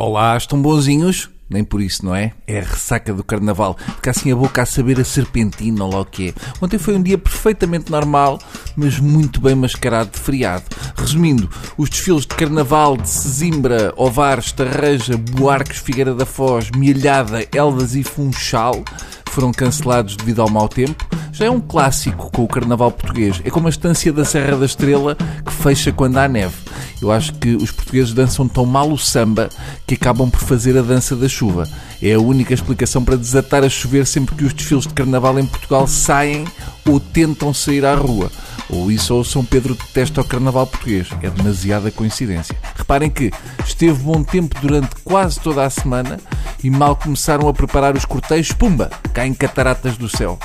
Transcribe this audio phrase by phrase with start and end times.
[0.00, 1.28] Olá, estão bonzinhos?
[1.50, 2.32] Nem por isso, não é?
[2.46, 3.76] É a ressaca do carnaval.
[3.96, 6.34] Fica assim a boca a saber a serpentina lá o que é.
[6.62, 8.38] Ontem foi um dia perfeitamente normal,
[8.76, 10.62] mas muito bem mascarado de feriado.
[10.96, 17.96] Resumindo, os desfiles de carnaval de Sesimbra, Ovares, Tarreja, Buarques, Figueira da Foz, Milhada, Elvas
[17.96, 18.84] e Funchal
[19.30, 21.07] foram cancelados devido ao mau tempo.
[21.38, 23.40] Já é um clássico com o carnaval português.
[23.44, 26.56] É como a estância da Serra da Estrela que fecha quando há neve.
[27.00, 29.48] Eu acho que os portugueses dançam tão mal o samba
[29.86, 31.68] que acabam por fazer a dança da chuva.
[32.02, 35.46] É a única explicação para desatar a chover sempre que os desfiles de carnaval em
[35.46, 36.44] Portugal saem
[36.84, 38.32] ou tentam sair à rua.
[38.68, 41.06] Ou isso ou São Pedro detesta o carnaval português.
[41.22, 42.56] É demasiada coincidência.
[42.74, 43.30] Reparem que
[43.64, 46.18] esteve bom tempo durante quase toda a semana
[46.64, 50.36] e mal começaram a preparar os cortejos, pumba, caem cataratas do céu.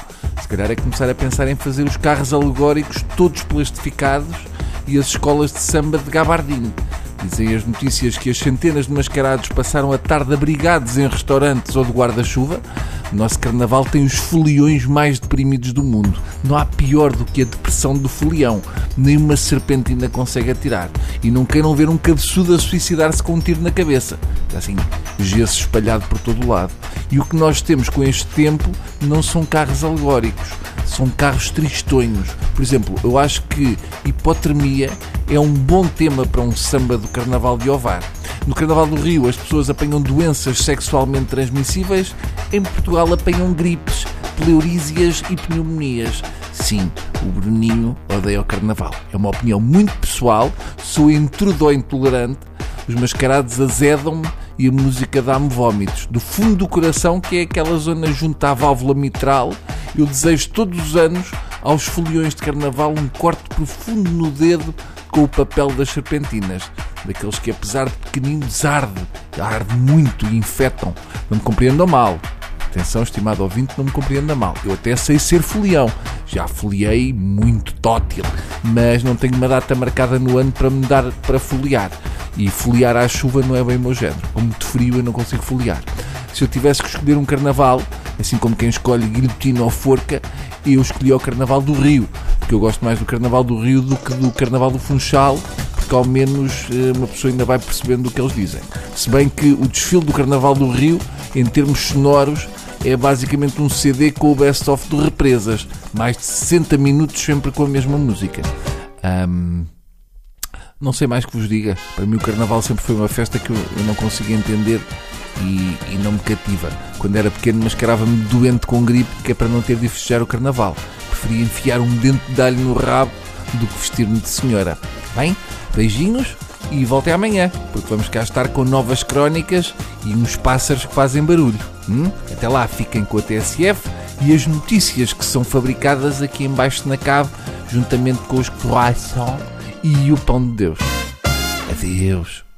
[0.41, 4.35] Se calhar é começar a pensar em fazer os carros alegóricos todos plastificados
[4.87, 6.73] e as escolas de samba de gabardine.
[7.23, 11.85] Dizem as notícias que as centenas de mascarados passaram a tarde abrigados em restaurantes ou
[11.85, 12.59] de guarda-chuva.
[13.13, 16.19] Nosso carnaval tem os foliões mais deprimidos do mundo.
[16.43, 18.61] Não há pior do que a depressão do folião.
[18.97, 20.89] Nem uma serpentina consegue atirar.
[21.21, 24.17] E não queiram ver um cabeçudo a suicidar-se com um tiro na cabeça.
[24.57, 24.75] Assim,
[25.19, 26.73] gesso espalhado por todo o lado.
[27.13, 28.67] E o que nós temos com este tempo
[28.99, 30.49] não são carros alegóricos,
[30.83, 32.27] são carros tristonhos.
[32.55, 34.89] Por exemplo, eu acho que hipotermia
[35.29, 38.01] é um bom tema para um samba do Carnaval de Ovar.
[38.47, 42.15] No Carnaval do Rio as pessoas apanham doenças sexualmente transmissíveis,
[42.51, 46.23] em Portugal apanham gripes, pleurísias e pneumonias.
[46.51, 48.95] Sim, o Bruninho odeia o Carnaval.
[49.13, 50.51] É uma opinião muito pessoal,
[50.83, 52.39] sou intrudo intolerante,
[52.87, 54.27] os mascarados azedam-me
[54.57, 56.07] e a música dá-me vómitos.
[56.07, 59.53] Do fundo do coração, que é aquela zona junto à válvula mitral,
[59.97, 64.73] eu desejo todos os anos aos foliões de carnaval um corte profundo no dedo
[65.09, 66.63] com o papel das serpentinas.
[67.05, 69.01] Daqueles que, apesar de pequeninos, arde,
[69.39, 70.93] arde muito e infectam.
[71.29, 72.19] Não me compreendam mal.
[72.65, 74.55] Atenção, estimado ouvinte, não me compreenda mal.
[74.65, 75.91] Eu até sei ser folião.
[76.25, 78.23] Já foliei muito tótil,
[78.63, 81.91] mas não tenho uma data marcada no ano para me dar para foliar.
[82.37, 84.21] E foliar à chuva não é bem o meu género.
[84.33, 85.81] Com muito frio eu não consigo foliar.
[86.33, 87.81] Se eu tivesse que escolher um carnaval,
[88.19, 90.21] assim como quem escolhe guilhotina ou forca,
[90.65, 92.07] eu escolhi o Carnaval do Rio,
[92.39, 95.37] porque eu gosto mais do Carnaval do Rio do que do Carnaval do Funchal,
[95.75, 98.61] porque ao menos eh, uma pessoa ainda vai percebendo o que eles dizem.
[98.95, 100.99] Se bem que o desfile do Carnaval do Rio,
[101.35, 102.47] em termos sonoros,
[102.85, 107.63] é basicamente um CD com o best-of de represas, mais de 60 minutos sempre com
[107.63, 108.41] a mesma música.
[109.03, 109.65] Um,
[110.79, 111.77] não sei mais que vos diga.
[111.95, 114.81] Para mim, o Carnaval sempre foi uma festa que eu, não conseguia entender
[115.41, 116.69] e, e, não me cativa.
[116.97, 120.27] Quando era pequeno, mascarava-me doente com gripe, que é para não ter de festejar o
[120.27, 120.75] Carnaval.
[121.09, 123.11] Preferia enfiar um dente de alho no rabo
[123.53, 124.77] do que vestir-me de senhora.
[125.15, 125.35] Bem,
[125.75, 126.35] beijinhos
[126.71, 129.73] e voltem amanhã, porque vamos cá estar com novas crónicas
[130.05, 131.59] e uns pássaros que fazem barulho.
[131.87, 132.11] Hum?
[132.31, 133.89] Até lá, fiquem com a TSF
[134.21, 137.29] e as notícias que são fabricadas aqui embaixo na cave,
[137.69, 139.52] juntamente com os croissants
[139.83, 140.79] e o pão de Deus.
[141.69, 142.52] Adeus.